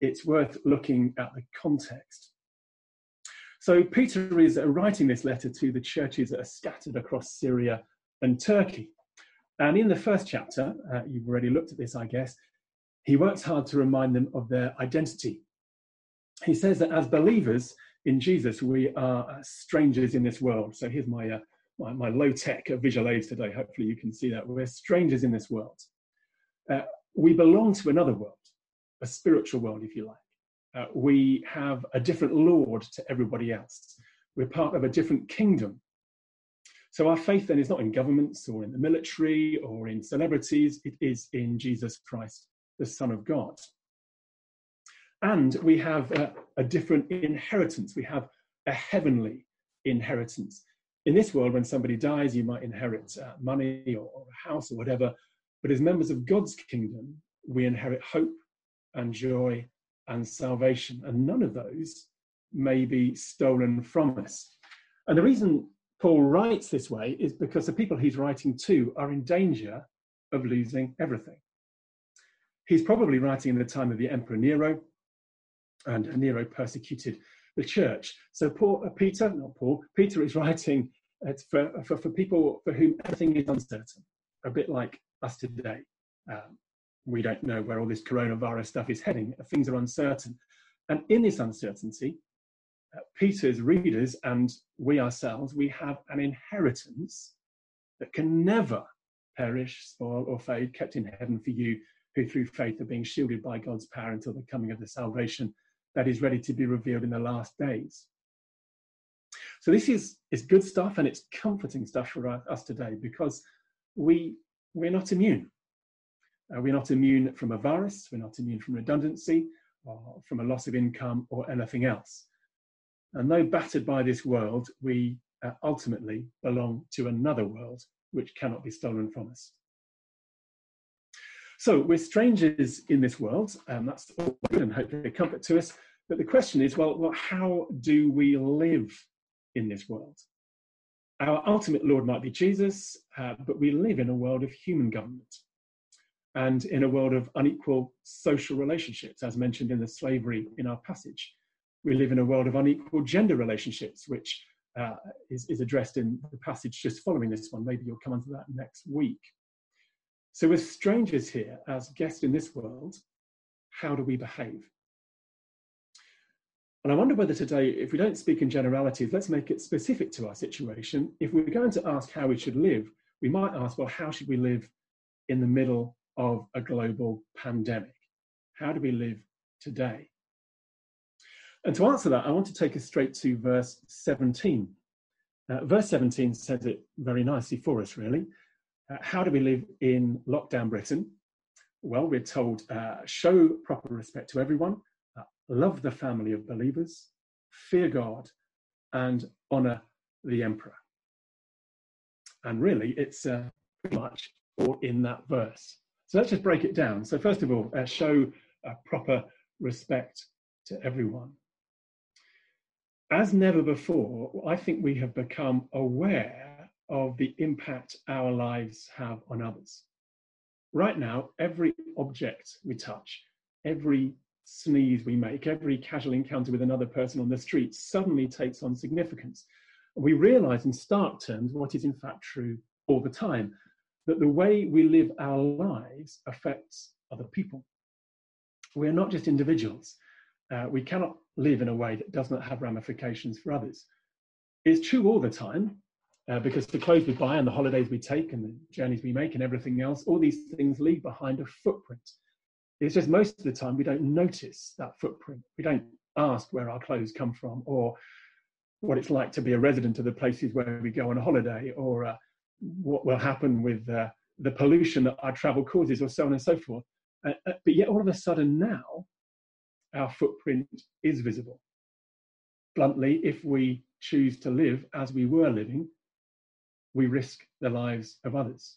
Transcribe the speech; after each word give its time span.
it's 0.00 0.24
worth 0.24 0.58
looking 0.64 1.14
at 1.18 1.30
the 1.34 1.42
context. 1.60 2.32
So 3.60 3.84
Peter 3.84 4.40
is 4.40 4.58
writing 4.58 5.06
this 5.06 5.24
letter 5.24 5.48
to 5.48 5.70
the 5.70 5.80
churches 5.80 6.30
that 6.30 6.40
are 6.40 6.44
scattered 6.44 6.96
across 6.96 7.32
Syria 7.32 7.82
and 8.22 8.40
Turkey. 8.40 8.90
And 9.60 9.76
in 9.78 9.86
the 9.86 9.94
first 9.94 10.26
chapter, 10.26 10.74
uh, 10.92 11.02
you've 11.08 11.28
already 11.28 11.50
looked 11.50 11.70
at 11.70 11.78
this, 11.78 11.94
I 11.94 12.06
guess, 12.06 12.34
he 13.04 13.16
works 13.16 13.42
hard 13.42 13.66
to 13.66 13.78
remind 13.78 14.14
them 14.14 14.28
of 14.34 14.48
their 14.48 14.74
identity. 14.80 15.42
He 16.44 16.54
says 16.54 16.78
that 16.80 16.92
as 16.92 17.06
believers 17.06 17.74
in 18.04 18.18
Jesus, 18.18 18.62
we 18.62 18.92
are 18.94 19.30
uh, 19.30 19.42
strangers 19.42 20.14
in 20.14 20.22
this 20.22 20.40
world. 20.40 20.74
So 20.74 20.88
here's 20.88 21.06
my, 21.06 21.30
uh, 21.30 21.38
my, 21.78 21.92
my 21.92 22.08
low 22.08 22.32
tech 22.32 22.66
visual 22.68 23.08
aids 23.08 23.28
today. 23.28 23.52
Hopefully, 23.52 23.86
you 23.86 23.96
can 23.96 24.12
see 24.12 24.30
that. 24.30 24.46
We're 24.46 24.66
strangers 24.66 25.24
in 25.24 25.30
this 25.30 25.50
world. 25.50 25.80
Uh, 26.70 26.82
we 27.14 27.32
belong 27.32 27.74
to 27.74 27.90
another 27.90 28.12
world, 28.12 28.41
a 29.02 29.06
spiritual 29.06 29.60
world, 29.60 29.82
if 29.82 29.94
you 29.96 30.06
like. 30.06 30.16
Uh, 30.74 30.86
we 30.94 31.44
have 31.46 31.84
a 31.92 32.00
different 32.00 32.34
Lord 32.34 32.82
to 32.82 33.04
everybody 33.10 33.52
else. 33.52 33.96
We're 34.36 34.46
part 34.46 34.74
of 34.74 34.84
a 34.84 34.88
different 34.88 35.28
kingdom. 35.28 35.80
So 36.92 37.08
our 37.08 37.16
faith 37.16 37.46
then 37.46 37.58
is 37.58 37.68
not 37.68 37.80
in 37.80 37.92
governments 37.92 38.48
or 38.48 38.64
in 38.64 38.72
the 38.72 38.78
military 38.78 39.58
or 39.58 39.88
in 39.88 40.02
celebrities, 40.02 40.80
it 40.84 40.94
is 41.00 41.28
in 41.32 41.58
Jesus 41.58 42.00
Christ, 42.06 42.46
the 42.78 42.86
Son 42.86 43.10
of 43.10 43.24
God. 43.24 43.56
And 45.22 45.54
we 45.62 45.78
have 45.78 46.10
a, 46.12 46.32
a 46.56 46.64
different 46.64 47.10
inheritance. 47.10 47.94
We 47.96 48.04
have 48.04 48.28
a 48.66 48.72
heavenly 48.72 49.46
inheritance. 49.84 50.64
In 51.06 51.14
this 51.14 51.34
world, 51.34 51.52
when 51.52 51.64
somebody 51.64 51.96
dies, 51.96 52.36
you 52.36 52.44
might 52.44 52.62
inherit 52.62 53.16
uh, 53.18 53.32
money 53.40 53.82
or, 53.96 54.08
or 54.14 54.26
a 54.28 54.48
house 54.48 54.70
or 54.70 54.76
whatever. 54.76 55.12
But 55.62 55.70
as 55.70 55.80
members 55.80 56.10
of 56.10 56.26
God's 56.26 56.54
kingdom, 56.54 57.16
we 57.46 57.66
inherit 57.66 58.02
hope 58.02 58.30
and 58.94 59.12
joy 59.12 59.66
and 60.08 60.26
salvation. 60.26 61.02
And 61.06 61.26
none 61.26 61.42
of 61.42 61.54
those 61.54 62.06
may 62.52 62.84
be 62.84 63.14
stolen 63.14 63.82
from 63.82 64.18
us. 64.18 64.56
And 65.08 65.16
the 65.16 65.22
reason 65.22 65.68
Paul 66.00 66.22
writes 66.22 66.68
this 66.68 66.90
way 66.90 67.16
is 67.20 67.32
because 67.32 67.66
the 67.66 67.72
people 67.72 67.96
he's 67.96 68.16
writing 68.16 68.56
to 68.64 68.92
are 68.96 69.12
in 69.12 69.22
danger 69.24 69.86
of 70.32 70.44
losing 70.44 70.94
everything. 71.00 71.36
He's 72.66 72.82
probably 72.82 73.18
writing 73.18 73.50
in 73.50 73.58
the 73.58 73.64
time 73.64 73.90
of 73.90 73.98
the 73.98 74.08
Emperor 74.08 74.36
Nero, 74.36 74.80
and 75.86 76.16
Nero 76.16 76.44
persecuted 76.44 77.18
the 77.56 77.64
church. 77.64 78.14
So 78.32 78.48
Paul, 78.48 78.84
uh, 78.86 78.90
Peter, 78.90 79.30
not 79.30 79.54
Paul, 79.56 79.84
Peter 79.96 80.22
is 80.22 80.34
writing 80.34 80.88
uh, 81.28 81.32
for, 81.50 81.70
for, 81.84 81.96
for, 81.96 82.10
people 82.10 82.62
for 82.64 82.72
whom 82.72 82.94
everything 83.04 83.36
is 83.36 83.48
uncertain, 83.48 84.04
a 84.44 84.50
bit 84.50 84.68
like 84.68 84.98
us 85.22 85.36
today. 85.36 85.80
Um, 86.30 86.58
we 87.04 87.22
don't 87.22 87.42
know 87.42 87.62
where 87.62 87.80
all 87.80 87.86
this 87.86 88.02
coronavirus 88.02 88.66
stuff 88.66 88.90
is 88.90 89.00
heading. 89.00 89.34
Things 89.48 89.68
are 89.68 89.76
uncertain. 89.76 90.38
And 90.88 91.02
in 91.08 91.22
this 91.22 91.38
uncertainty, 91.38 92.18
uh, 92.96 93.00
Peter's 93.16 93.60
readers 93.60 94.16
and 94.24 94.52
we 94.78 95.00
ourselves, 95.00 95.54
we 95.54 95.68
have 95.68 95.98
an 96.10 96.20
inheritance 96.20 97.34
that 98.00 98.12
can 98.12 98.44
never 98.44 98.84
perish, 99.36 99.86
spoil, 99.86 100.24
or 100.28 100.38
fade, 100.38 100.74
kept 100.74 100.96
in 100.96 101.10
heaven 101.18 101.38
for 101.38 101.50
you 101.50 101.78
who 102.14 102.26
through 102.26 102.46
faith 102.46 102.80
are 102.80 102.84
being 102.84 103.04
shielded 103.04 103.42
by 103.42 103.58
God's 103.58 103.86
power 103.86 104.12
until 104.12 104.34
the 104.34 104.44
coming 104.50 104.70
of 104.70 104.78
the 104.78 104.86
salvation 104.86 105.54
that 105.94 106.08
is 106.08 106.20
ready 106.20 106.38
to 106.40 106.52
be 106.52 106.66
revealed 106.66 107.04
in 107.04 107.10
the 107.10 107.18
last 107.18 107.56
days. 107.58 108.06
So 109.60 109.70
this 109.70 109.88
is, 109.88 110.16
is 110.30 110.42
good 110.42 110.64
stuff 110.64 110.98
and 110.98 111.08
it's 111.08 111.24
comforting 111.32 111.86
stuff 111.86 112.10
for 112.10 112.28
us 112.28 112.64
today 112.64 112.94
because 113.00 113.42
we, 113.96 114.36
we're 114.74 114.90
not 114.90 115.12
immune. 115.12 115.50
Uh, 116.54 116.60
we're 116.60 116.72
not 116.72 116.90
immune 116.90 117.32
from 117.34 117.52
a 117.52 117.58
virus, 117.58 118.08
we're 118.12 118.18
not 118.18 118.38
immune 118.38 118.60
from 118.60 118.74
redundancy, 118.74 119.46
or 119.84 120.22
from 120.28 120.40
a 120.40 120.44
loss 120.44 120.66
of 120.66 120.74
income, 120.74 121.26
or 121.30 121.50
anything 121.50 121.84
else. 121.84 122.26
And 123.14 123.30
though 123.30 123.44
battered 123.44 123.86
by 123.86 124.02
this 124.02 124.24
world, 124.24 124.68
we 124.80 125.16
uh, 125.44 125.50
ultimately 125.62 126.24
belong 126.42 126.84
to 126.92 127.08
another 127.08 127.44
world 127.44 127.82
which 128.12 128.34
cannot 128.34 128.62
be 128.62 128.70
stolen 128.70 129.10
from 129.10 129.30
us. 129.30 129.52
So 131.58 131.80
we're 131.80 131.98
strangers 131.98 132.82
in 132.88 133.00
this 133.00 133.20
world, 133.20 133.56
and 133.68 133.88
that's 133.88 134.10
all 134.18 134.36
good 134.50 134.62
and 134.62 134.72
hopefully 134.72 135.08
a 135.08 135.10
comfort 135.10 135.42
to 135.44 135.58
us. 135.58 135.72
But 136.08 136.18
the 136.18 136.24
question 136.24 136.60
is, 136.60 136.76
well, 136.76 136.98
well, 136.98 137.12
how 137.12 137.68
do 137.80 138.10
we 138.10 138.36
live 138.36 138.92
in 139.54 139.68
this 139.68 139.88
world? 139.88 140.18
Our 141.20 141.42
ultimate 141.46 141.84
Lord 141.84 142.04
might 142.04 142.20
be 142.20 142.30
Jesus, 142.30 142.98
uh, 143.16 143.34
but 143.46 143.60
we 143.60 143.70
live 143.70 144.00
in 144.00 144.08
a 144.08 144.14
world 144.14 144.42
of 144.42 144.50
human 144.50 144.90
government 144.90 145.32
and 146.34 146.64
in 146.66 146.84
a 146.84 146.88
world 146.88 147.12
of 147.12 147.28
unequal 147.34 147.92
social 148.02 148.56
relationships, 148.56 149.22
as 149.22 149.36
mentioned 149.36 149.70
in 149.70 149.80
the 149.80 149.86
slavery 149.86 150.48
in 150.58 150.66
our 150.66 150.78
passage. 150.78 151.34
We 151.84 151.94
live 151.94 152.12
in 152.12 152.20
a 152.20 152.24
world 152.24 152.46
of 152.46 152.54
unequal 152.54 153.02
gender 153.02 153.36
relationships, 153.36 154.08
which 154.08 154.44
uh, 154.78 154.94
is, 155.30 155.46
is 155.50 155.60
addressed 155.60 155.96
in 155.96 156.18
the 156.30 156.38
passage 156.38 156.80
just 156.80 157.02
following 157.02 157.28
this 157.28 157.48
one. 157.50 157.64
Maybe 157.64 157.84
you'll 157.84 157.98
come 158.02 158.14
onto 158.14 158.30
that 158.30 158.46
next 158.54 158.84
week. 158.90 159.20
So, 160.32 160.50
as 160.52 160.68
strangers 160.68 161.28
here, 161.28 161.58
as 161.68 161.90
guests 161.90 162.22
in 162.22 162.32
this 162.32 162.54
world, 162.54 162.96
how 163.70 163.94
do 163.94 164.02
we 164.02 164.16
behave? 164.16 164.66
And 166.84 166.92
I 166.92 166.96
wonder 166.96 167.14
whether 167.14 167.34
today, 167.34 167.68
if 167.68 167.92
we 167.92 167.98
don't 167.98 168.16
speak 168.16 168.42
in 168.42 168.50
generalities, 168.50 169.12
let's 169.12 169.28
make 169.28 169.50
it 169.50 169.60
specific 169.60 170.10
to 170.12 170.28
our 170.28 170.34
situation. 170.34 171.12
If 171.20 171.32
we're 171.32 171.44
going 171.44 171.70
to 171.72 171.86
ask 171.86 172.10
how 172.10 172.26
we 172.26 172.38
should 172.38 172.56
live, 172.56 172.90
we 173.20 173.28
might 173.28 173.54
ask, 173.54 173.78
well, 173.78 173.86
how 173.86 174.10
should 174.10 174.28
we 174.28 174.36
live 174.36 174.68
in 175.28 175.40
the 175.40 175.46
middle 175.46 175.96
of 176.16 176.46
a 176.54 176.60
global 176.60 177.22
pandemic? 177.36 177.94
How 178.54 178.72
do 178.72 178.80
we 178.80 178.92
live 178.92 179.18
today? 179.60 180.08
And 181.64 181.74
to 181.76 181.86
answer 181.86 182.08
that, 182.08 182.26
I 182.26 182.30
want 182.30 182.46
to 182.46 182.54
take 182.54 182.76
us 182.76 182.84
straight 182.84 183.14
to 183.14 183.36
verse 183.36 183.78
17. 183.86 184.68
Uh, 185.48 185.64
verse 185.64 185.88
17 185.88 186.34
says 186.34 186.66
it 186.66 186.80
very 186.98 187.22
nicely 187.22 187.56
for 187.56 187.80
us, 187.80 187.96
really. 187.96 188.26
Uh, 188.92 188.96
how 189.00 189.22
do 189.22 189.30
we 189.30 189.40
live 189.40 189.64
in 189.80 190.20
lockdown 190.26 190.68
Britain? 190.68 191.10
Well, 191.82 192.06
we're 192.06 192.20
told 192.20 192.62
uh, 192.70 192.96
show 193.06 193.48
proper 193.64 193.94
respect 193.94 194.30
to 194.30 194.40
everyone, 194.40 194.76
uh, 195.18 195.22
love 195.48 195.82
the 195.82 195.90
family 195.90 196.32
of 196.32 196.46
believers, 196.46 197.08
fear 197.50 197.88
God, 197.88 198.28
and 198.92 199.28
honour 199.50 199.82
the 200.24 200.42
emperor. 200.42 200.74
And 202.44 202.60
really, 202.60 202.94
it's 202.96 203.24
uh, 203.26 203.44
pretty 203.82 203.98
much 203.98 204.32
all 204.58 204.78
in 204.82 205.02
that 205.02 205.22
verse. 205.28 205.78
So 206.12 206.18
let's 206.18 206.28
just 206.28 206.42
break 206.42 206.62
it 206.64 206.74
down. 206.74 207.06
So, 207.06 207.18
first 207.18 207.42
of 207.42 207.50
all, 207.50 207.72
uh, 207.74 207.86
show 207.86 208.30
proper 208.84 209.24
respect 209.60 210.26
to 210.66 210.78
everyone. 210.84 211.32
As 213.10 213.32
never 213.32 213.62
before, 213.62 214.30
I 214.46 214.54
think 214.54 214.84
we 214.84 214.94
have 214.96 215.14
become 215.14 215.70
aware 215.72 216.68
of 216.90 217.16
the 217.16 217.34
impact 217.38 217.96
our 218.08 218.30
lives 218.30 218.90
have 218.94 219.20
on 219.30 219.40
others. 219.40 219.84
Right 220.74 220.98
now, 220.98 221.30
every 221.38 221.72
object 221.96 222.58
we 222.62 222.74
touch, 222.74 223.24
every 223.64 224.12
sneeze 224.44 225.06
we 225.06 225.16
make, 225.16 225.46
every 225.46 225.78
casual 225.78 226.12
encounter 226.12 226.52
with 226.52 226.60
another 226.60 226.84
person 226.84 227.22
on 227.22 227.30
the 227.30 227.38
street 227.38 227.74
suddenly 227.74 228.28
takes 228.28 228.62
on 228.62 228.76
significance. 228.76 229.46
We 229.96 230.12
realize 230.12 230.66
in 230.66 230.74
stark 230.74 231.22
terms 231.22 231.54
what 231.54 231.74
is 231.74 231.86
in 231.86 231.94
fact 231.94 232.20
true 232.20 232.58
all 232.86 233.00
the 233.00 233.08
time 233.08 233.54
that 234.06 234.18
the 234.18 234.28
way 234.28 234.66
we 234.66 234.84
live 234.84 235.10
our 235.18 235.38
lives 235.38 236.20
affects 236.26 236.92
other 237.12 237.24
people. 237.24 237.64
We're 238.74 238.92
not 238.92 239.10
just 239.10 239.28
individuals. 239.28 239.96
Uh, 240.52 240.66
we 240.68 240.82
cannot 240.82 241.16
live 241.36 241.62
in 241.62 241.68
a 241.68 241.74
way 241.74 241.96
that 241.96 242.12
does 242.12 242.30
not 242.30 242.42
have 242.42 242.62
ramifications 242.62 243.38
for 243.38 243.52
others. 243.52 243.86
It's 244.64 244.86
true 244.86 245.08
all 245.08 245.20
the 245.20 245.30
time, 245.30 245.76
uh, 246.30 246.40
because 246.40 246.66
the 246.66 246.78
clothes 246.78 247.06
we 247.06 247.14
buy 247.14 247.36
and 247.36 247.46
the 247.46 247.52
holidays 247.52 247.90
we 247.90 247.98
take 247.98 248.32
and 248.32 248.44
the 248.44 248.54
journeys 248.70 249.02
we 249.02 249.12
make 249.12 249.34
and 249.34 249.42
everything 249.42 249.80
else, 249.80 250.04
all 250.06 250.18
these 250.18 250.48
things 250.56 250.78
leave 250.78 251.02
behind 251.02 251.40
a 251.40 251.46
footprint. 251.64 252.02
It's 252.80 252.94
just 252.94 253.08
most 253.08 253.38
of 253.38 253.44
the 253.44 253.52
time 253.52 253.76
we 253.76 253.84
don't 253.84 254.02
notice 254.02 254.74
that 254.78 254.98
footprint. 255.00 255.40
We 255.56 255.64
don't 255.64 255.84
ask 256.16 256.52
where 256.52 256.70
our 256.70 256.80
clothes 256.80 257.12
come 257.12 257.32
from 257.32 257.62
or 257.64 257.94
what 258.80 258.98
it's 258.98 259.10
like 259.10 259.32
to 259.32 259.40
be 259.40 259.52
a 259.52 259.58
resident 259.58 259.98
of 259.98 260.04
the 260.04 260.12
places 260.12 260.52
where 260.52 260.80
we 260.82 260.90
go 260.90 261.10
on 261.10 261.18
a 261.18 261.22
holiday 261.22 261.72
or 261.76 262.04
uh, 262.04 262.16
what 262.82 263.04
will 263.04 263.18
happen 263.18 263.62
with 263.62 263.88
uh, 263.88 264.08
the 264.38 264.50
pollution 264.50 265.04
that 265.04 265.16
our 265.22 265.32
travel 265.32 265.64
causes, 265.64 266.00
or 266.02 266.08
so 266.08 266.26
on 266.26 266.32
and 266.32 266.42
so 266.42 266.56
forth. 266.56 266.84
Uh, 267.26 267.32
uh, 267.46 267.52
but 267.64 267.74
yet, 267.74 267.88
all 267.88 268.00
of 268.00 268.08
a 268.08 268.14
sudden, 268.14 268.58
now 268.58 269.06
our 269.94 270.10
footprint 270.10 270.66
is 271.02 271.20
visible. 271.20 271.60
Bluntly, 272.74 273.20
if 273.22 273.44
we 273.44 273.84
choose 274.00 274.38
to 274.40 274.50
live 274.50 274.84
as 274.94 275.12
we 275.12 275.26
were 275.26 275.50
living, 275.50 275.88
we 276.94 277.06
risk 277.06 277.40
the 277.60 277.68
lives 277.68 278.18
of 278.24 278.34
others. 278.34 278.76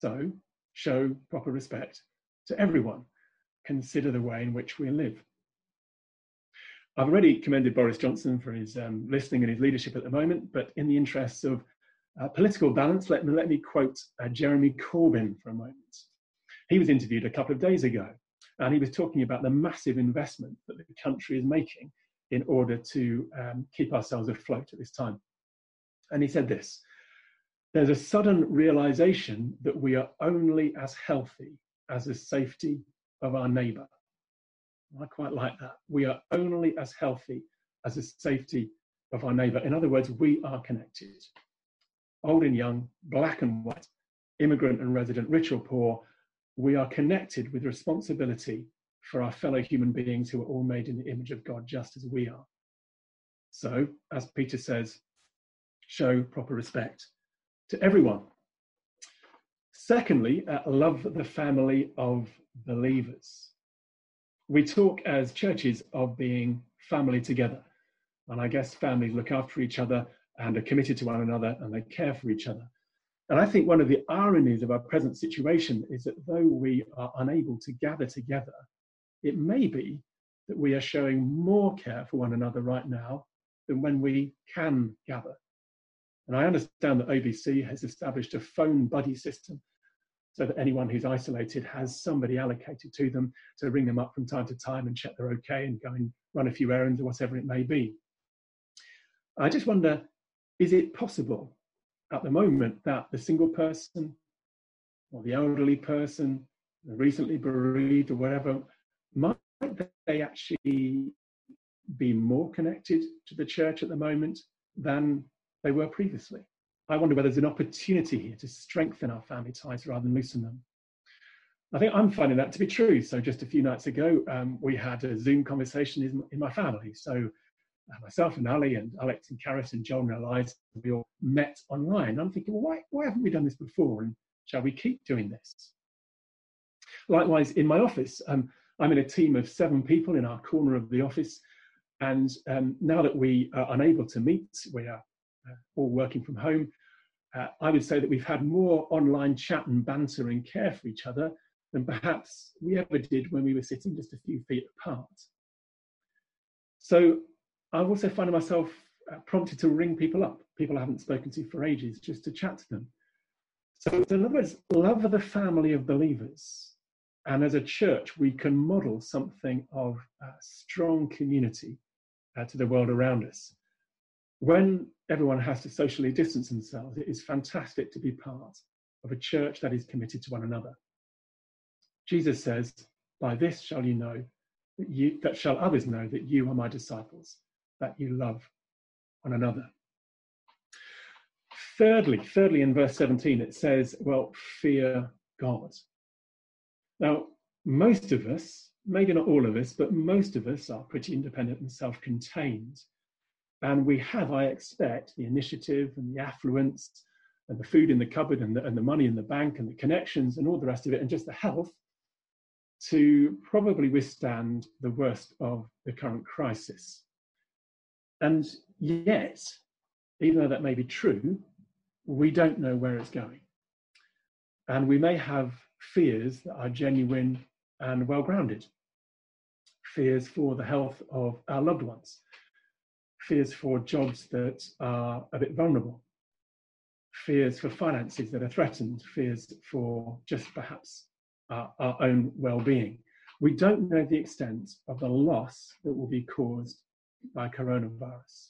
So, 0.00 0.30
show 0.74 1.14
proper 1.30 1.50
respect 1.50 2.02
to 2.46 2.58
everyone. 2.58 3.02
Consider 3.66 4.10
the 4.10 4.20
way 4.20 4.42
in 4.42 4.54
which 4.54 4.78
we 4.78 4.90
live. 4.90 5.22
I've 6.96 7.08
already 7.08 7.36
commended 7.36 7.74
Boris 7.74 7.98
Johnson 7.98 8.38
for 8.38 8.52
his 8.52 8.76
um, 8.76 9.06
listening 9.08 9.42
and 9.42 9.50
his 9.50 9.60
leadership 9.60 9.96
at 9.96 10.04
the 10.04 10.10
moment, 10.10 10.52
but 10.52 10.72
in 10.76 10.88
the 10.88 10.96
interests 10.96 11.44
of 11.44 11.64
uh, 12.20 12.28
political 12.28 12.70
balance, 12.70 13.10
let 13.10 13.24
me, 13.24 13.32
let 13.32 13.48
me 13.48 13.58
quote 13.58 13.98
uh, 14.22 14.28
Jeremy 14.28 14.74
Corbyn 14.80 15.40
for 15.40 15.50
a 15.50 15.54
moment. 15.54 15.76
He 16.68 16.78
was 16.78 16.88
interviewed 16.88 17.24
a 17.24 17.30
couple 17.30 17.54
of 17.54 17.60
days 17.60 17.84
ago, 17.84 18.08
And 18.58 18.72
he 18.72 18.80
was 18.80 18.90
talking 18.90 19.22
about 19.22 19.42
the 19.42 19.50
massive 19.50 19.98
investment 19.98 20.56
that 20.68 20.78
the 20.78 20.84
country 21.02 21.38
is 21.38 21.44
making 21.44 21.90
in 22.30 22.44
order 22.46 22.76
to 22.76 23.28
um, 23.38 23.66
keep 23.76 23.92
ourselves 23.92 24.28
afloat 24.28 24.68
at 24.72 24.78
this 24.78 24.92
time. 24.92 25.20
And 26.10 26.22
he 26.22 26.28
said 26.28 26.48
this 26.48 26.80
there's 27.72 27.88
a 27.88 27.94
sudden 27.94 28.52
realization 28.52 29.56
that 29.62 29.76
we 29.76 29.94
are 29.94 30.10
only 30.20 30.74
as 30.80 30.94
healthy 30.94 31.52
as 31.88 32.04
the 32.04 32.14
safety 32.14 32.80
of 33.22 33.34
our 33.34 33.48
neighbor. 33.48 33.86
I 35.00 35.06
quite 35.06 35.32
like 35.32 35.58
that. 35.60 35.76
We 35.88 36.04
are 36.04 36.20
only 36.32 36.76
as 36.78 36.92
healthy 36.92 37.44
as 37.86 37.94
the 37.94 38.02
safety 38.02 38.70
of 39.12 39.24
our 39.24 39.32
neighbor. 39.32 39.58
In 39.58 39.72
other 39.72 39.88
words, 39.88 40.10
we 40.10 40.40
are 40.42 40.60
connected. 40.62 41.14
Old 42.22 42.44
and 42.44 42.56
young, 42.56 42.88
black 43.04 43.42
and 43.42 43.64
white, 43.64 43.86
immigrant 44.38 44.80
and 44.80 44.94
resident, 44.94 45.28
rich 45.28 45.52
or 45.52 45.60
poor, 45.60 46.02
we 46.56 46.76
are 46.76 46.88
connected 46.88 47.52
with 47.52 47.64
responsibility 47.64 48.64
for 49.02 49.22
our 49.22 49.32
fellow 49.32 49.62
human 49.62 49.92
beings 49.92 50.30
who 50.30 50.42
are 50.42 50.46
all 50.46 50.62
made 50.62 50.88
in 50.88 50.98
the 50.98 51.10
image 51.10 51.30
of 51.30 51.44
God, 51.44 51.66
just 51.66 51.96
as 51.96 52.04
we 52.04 52.28
are. 52.28 52.44
So, 53.50 53.88
as 54.12 54.26
Peter 54.26 54.58
says, 54.58 55.00
show 55.86 56.22
proper 56.22 56.54
respect 56.54 57.06
to 57.70 57.82
everyone. 57.82 58.22
Secondly, 59.72 60.46
uh, 60.46 60.58
love 60.66 61.04
the 61.14 61.24
family 61.24 61.90
of 61.96 62.28
believers. 62.66 63.50
We 64.48 64.64
talk 64.64 65.00
as 65.06 65.32
churches 65.32 65.82
of 65.92 66.16
being 66.16 66.62
family 66.88 67.20
together. 67.20 67.62
And 68.28 68.40
I 68.40 68.48
guess 68.48 68.74
families 68.74 69.14
look 69.14 69.32
after 69.32 69.60
each 69.60 69.78
other 69.78 70.06
and 70.40 70.56
are 70.56 70.62
committed 70.62 70.96
to 70.96 71.04
one 71.04 71.20
another 71.20 71.56
and 71.60 71.72
they 71.72 71.82
care 71.82 72.14
for 72.14 72.30
each 72.30 72.48
other. 72.48 72.66
And 73.28 73.38
I 73.38 73.46
think 73.46 73.68
one 73.68 73.80
of 73.80 73.88
the 73.88 74.02
ironies 74.08 74.62
of 74.62 74.70
our 74.70 74.78
present 74.78 75.16
situation 75.16 75.84
is 75.90 76.02
that 76.04 76.26
though 76.26 76.46
we 76.46 76.84
are 76.96 77.12
unable 77.18 77.58
to 77.60 77.72
gather 77.72 78.06
together, 78.06 78.52
it 79.22 79.38
may 79.38 79.66
be 79.66 80.00
that 80.48 80.58
we 80.58 80.74
are 80.74 80.80
showing 80.80 81.32
more 81.32 81.76
care 81.76 82.06
for 82.10 82.16
one 82.16 82.32
another 82.32 82.60
right 82.60 82.88
now 82.88 83.26
than 83.68 83.80
when 83.82 84.00
we 84.00 84.34
can 84.52 84.96
gather. 85.06 85.34
And 86.26 86.36
I 86.36 86.44
understand 86.44 87.00
that 87.00 87.08
OBC 87.08 87.68
has 87.68 87.84
established 87.84 88.34
a 88.34 88.40
phone 88.40 88.86
buddy 88.86 89.14
system 89.14 89.60
so 90.32 90.46
that 90.46 90.58
anyone 90.58 90.88
who's 90.88 91.04
isolated 91.04 91.64
has 91.64 92.02
somebody 92.02 92.38
allocated 92.38 92.92
to 92.94 93.10
them 93.10 93.32
to 93.58 93.70
ring 93.70 93.84
them 93.84 93.98
up 93.98 94.14
from 94.14 94.26
time 94.26 94.46
to 94.46 94.54
time 94.56 94.86
and 94.86 94.96
check 94.96 95.12
they're 95.16 95.32
okay 95.32 95.66
and 95.66 95.80
go 95.82 95.90
and 95.90 96.10
run 96.34 96.48
a 96.48 96.52
few 96.52 96.72
errands 96.72 97.00
or 97.00 97.04
whatever 97.04 97.36
it 97.36 97.44
may 97.44 97.62
be. 97.62 97.94
I 99.38 99.48
just 99.48 99.66
wonder 99.66 100.02
is 100.60 100.74
it 100.74 100.94
possible 100.94 101.56
at 102.12 102.22
the 102.22 102.30
moment 102.30 102.76
that 102.84 103.06
the 103.10 103.18
single 103.18 103.48
person 103.48 104.14
or 105.10 105.22
the 105.22 105.32
elderly 105.32 105.74
person, 105.74 106.46
the 106.84 106.94
recently 106.94 107.38
bereaved 107.38 108.10
or 108.10 108.16
whatever, 108.16 108.62
might 109.14 109.36
they 110.06 110.22
actually 110.22 111.06
be 111.96 112.12
more 112.12 112.50
connected 112.50 113.02
to 113.26 113.34
the 113.34 113.44
church 113.44 113.82
at 113.82 113.88
the 113.88 113.96
moment 113.96 114.38
than 114.76 115.24
they 115.64 115.70
were 115.70 115.88
previously? 115.88 116.40
I 116.90 116.96
wonder 116.96 117.14
whether 117.14 117.28
there's 117.28 117.38
an 117.38 117.46
opportunity 117.46 118.18
here 118.18 118.36
to 118.36 118.48
strengthen 118.48 119.10
our 119.10 119.22
family 119.22 119.52
ties 119.52 119.86
rather 119.86 120.02
than 120.02 120.14
loosen 120.14 120.42
them. 120.42 120.60
I 121.72 121.78
think 121.78 121.94
I'm 121.94 122.10
finding 122.10 122.36
that 122.36 122.52
to 122.52 122.58
be 122.58 122.66
true. 122.66 123.00
So 123.00 123.20
just 123.20 123.42
a 123.42 123.46
few 123.46 123.62
nights 123.62 123.86
ago, 123.86 124.22
um, 124.28 124.58
we 124.60 124.76
had 124.76 125.04
a 125.04 125.18
Zoom 125.18 125.42
conversation 125.42 126.02
in, 126.02 126.22
in 126.32 126.38
my 126.38 126.50
family. 126.50 126.92
So 126.92 127.30
myself 128.02 128.36
and 128.36 128.48
Ali 128.48 128.76
and 128.76 128.92
Alex 129.02 129.30
and 129.30 129.40
Karis 129.44 129.72
and 129.72 129.84
John 129.84 130.10
and 130.10 130.24
Eliza, 130.24 130.54
we 130.82 130.92
all 130.92 131.06
met 131.20 131.58
online. 131.68 132.18
I'm 132.18 132.30
thinking, 132.30 132.54
well, 132.54 132.62
why, 132.62 132.80
why 132.90 133.06
haven't 133.06 133.22
we 133.22 133.30
done 133.30 133.44
this 133.44 133.56
before? 133.56 134.02
And 134.02 134.14
shall 134.46 134.62
we 134.62 134.72
keep 134.72 135.04
doing 135.04 135.28
this? 135.28 135.72
Likewise, 137.08 137.52
in 137.52 137.66
my 137.66 137.78
office, 137.78 138.20
um, 138.28 138.48
I'm 138.78 138.92
in 138.92 138.98
a 138.98 139.08
team 139.08 139.36
of 139.36 139.48
seven 139.48 139.82
people 139.82 140.16
in 140.16 140.24
our 140.24 140.40
corner 140.40 140.74
of 140.76 140.88
the 140.90 141.00
office. 141.00 141.40
And 142.00 142.30
um, 142.48 142.76
now 142.80 143.02
that 143.02 143.14
we 143.14 143.50
are 143.54 143.72
unable 143.72 144.06
to 144.06 144.20
meet, 144.20 144.48
we 144.72 144.86
are 144.86 145.02
uh, 145.48 145.54
all 145.76 145.90
working 145.90 146.22
from 146.22 146.36
home, 146.36 146.68
uh, 147.34 147.48
I 147.60 147.70
would 147.70 147.84
say 147.84 148.00
that 148.00 148.08
we've 148.08 148.24
had 148.24 148.44
more 148.44 148.86
online 148.90 149.36
chat 149.36 149.66
and 149.66 149.84
banter 149.84 150.30
and 150.30 150.44
care 150.44 150.72
for 150.72 150.88
each 150.88 151.06
other 151.06 151.30
than 151.72 151.84
perhaps 151.84 152.52
we 152.60 152.78
ever 152.78 152.98
did 152.98 153.30
when 153.30 153.44
we 153.44 153.54
were 153.54 153.62
sitting 153.62 153.94
just 153.94 154.12
a 154.12 154.18
few 154.18 154.42
feet 154.48 154.64
apart. 154.78 155.06
So 156.78 157.18
I 157.72 157.82
also 157.82 158.08
find 158.08 158.30
myself 158.30 158.70
uh, 159.12 159.16
prompted 159.26 159.58
to 159.60 159.68
ring 159.68 159.96
people 159.96 160.24
up, 160.24 160.40
people 160.56 160.76
I 160.76 160.80
haven't 160.80 161.00
spoken 161.00 161.30
to 161.32 161.48
for 161.48 161.64
ages, 161.64 162.00
just 162.00 162.24
to 162.24 162.32
chat 162.32 162.58
to 162.58 162.68
them. 162.70 162.86
So, 163.78 164.04
in 164.10 164.24
other 164.24 164.34
words, 164.34 164.56
love 164.72 165.04
of 165.04 165.10
the 165.10 165.20
family 165.20 165.72
of 165.72 165.86
believers. 165.86 166.72
And 167.26 167.44
as 167.44 167.54
a 167.54 167.60
church, 167.60 168.18
we 168.18 168.30
can 168.30 168.56
model 168.56 169.00
something 169.00 169.66
of 169.72 169.98
strong 170.40 171.08
community 171.08 171.76
uh, 172.38 172.44
to 172.46 172.58
the 172.58 172.66
world 172.66 172.90
around 172.90 173.24
us 173.24 173.54
when 174.40 174.86
everyone 175.10 175.38
has 175.38 175.62
to 175.62 175.68
socially 175.68 176.10
distance 176.10 176.48
themselves, 176.48 176.98
it 176.98 177.06
is 177.06 177.22
fantastic 177.22 177.92
to 177.92 177.98
be 177.98 178.10
part 178.10 178.58
of 179.04 179.12
a 179.12 179.16
church 179.16 179.60
that 179.60 179.72
is 179.72 179.84
committed 179.84 180.22
to 180.22 180.30
one 180.30 180.42
another. 180.42 180.72
Jesus 182.08 182.42
says, 182.42 182.74
By 183.20 183.34
this 183.34 183.60
shall 183.60 183.84
you 183.84 183.94
know 183.94 184.24
that 184.78 184.88
you 184.88 185.18
that 185.22 185.36
shall 185.36 185.58
others 185.58 185.86
know 185.86 186.08
that 186.08 186.22
you 186.22 186.50
are 186.50 186.54
my 186.54 186.68
disciples, 186.68 187.36
that 187.80 187.94
you 187.98 188.16
love 188.16 188.42
one 189.22 189.34
another. 189.34 189.64
Thirdly, 191.78 192.18
thirdly, 192.18 192.62
in 192.62 192.74
verse 192.74 192.96
17, 192.96 193.40
it 193.40 193.54
says, 193.54 193.96
Well, 194.00 194.32
fear 194.60 195.10
God. 195.40 195.74
Now, 196.98 197.26
most 197.64 198.12
of 198.12 198.26
us, 198.26 198.70
maybe 198.86 199.12
not 199.12 199.26
all 199.26 199.46
of 199.46 199.56
us, 199.56 199.72
but 199.72 199.92
most 199.92 200.36
of 200.36 200.46
us 200.46 200.70
are 200.70 200.82
pretty 200.82 201.14
independent 201.14 201.60
and 201.60 201.72
self 201.72 202.00
contained. 202.00 202.80
And 203.62 203.84
we 203.84 203.98
have, 203.98 204.32
I 204.32 204.46
expect, 204.46 205.14
the 205.16 205.26
initiative 205.26 205.92
and 205.96 206.14
the 206.14 206.20
affluence 206.20 206.90
and 207.48 207.58
the 207.58 207.64
food 207.64 207.90
in 207.90 207.98
the 207.98 208.06
cupboard 208.06 208.40
and 208.40 208.56
the, 208.56 208.64
and 208.64 208.76
the 208.76 208.82
money 208.82 209.06
in 209.06 209.14
the 209.14 209.22
bank 209.22 209.58
and 209.58 209.68
the 209.68 209.74
connections 209.74 210.38
and 210.38 210.46
all 210.46 210.58
the 210.58 210.66
rest 210.66 210.86
of 210.86 210.92
it, 210.92 211.00
and 211.00 211.10
just 211.10 211.26
the 211.26 211.32
health 211.32 211.70
to 212.88 213.36
probably 213.42 213.88
withstand 213.88 214.66
the 214.80 214.90
worst 214.90 215.34
of 215.40 215.66
the 215.84 215.92
current 215.92 216.24
crisis. 216.24 217.02
And 218.20 218.46
yet, 218.78 219.40
even 220.20 220.40
though 220.40 220.48
that 220.48 220.62
may 220.62 220.74
be 220.74 220.84
true, 220.84 221.38
we 222.06 222.30
don't 222.30 222.58
know 222.58 222.76
where 222.76 222.96
it's 222.96 223.10
going. 223.10 223.40
And 224.68 224.86
we 224.86 224.98
may 224.98 225.16
have 225.16 225.52
fears 225.78 226.40
that 226.42 226.54
are 226.54 226.68
genuine 226.68 227.44
and 227.80 228.06
well 228.06 228.22
grounded 228.22 228.66
fears 229.94 230.28
for 230.28 230.54
the 230.54 230.64
health 230.64 231.02
of 231.10 231.42
our 231.48 231.60
loved 231.60 231.82
ones, 231.82 232.20
fears 233.20 233.52
for 233.52 233.78
jobs 233.80 234.26
that 234.28 234.62
are 234.80 235.26
a 235.32 235.38
bit 235.38 235.54
vulnerable, 235.54 236.00
fears 237.12 237.58
for 237.58 237.70
finances 237.70 238.30
that 238.30 238.42
are 238.42 238.48
threatened, 238.48 239.02
fears 239.14 239.52
for 239.70 240.18
just 240.26 240.52
perhaps 240.54 241.06
our, 241.50 241.72
our 241.78 241.96
own 242.00 242.32
well 242.36 242.60
being. 242.60 242.98
We 243.40 243.54
don't 243.54 243.88
know 243.88 244.04
the 244.04 244.18
extent 244.18 244.70
of 244.88 245.00
the 245.00 245.08
loss 245.08 245.74
that 245.84 245.92
will 245.92 246.06
be 246.06 246.22
caused 246.22 246.78
by 247.34 247.48
coronavirus. 247.48 248.48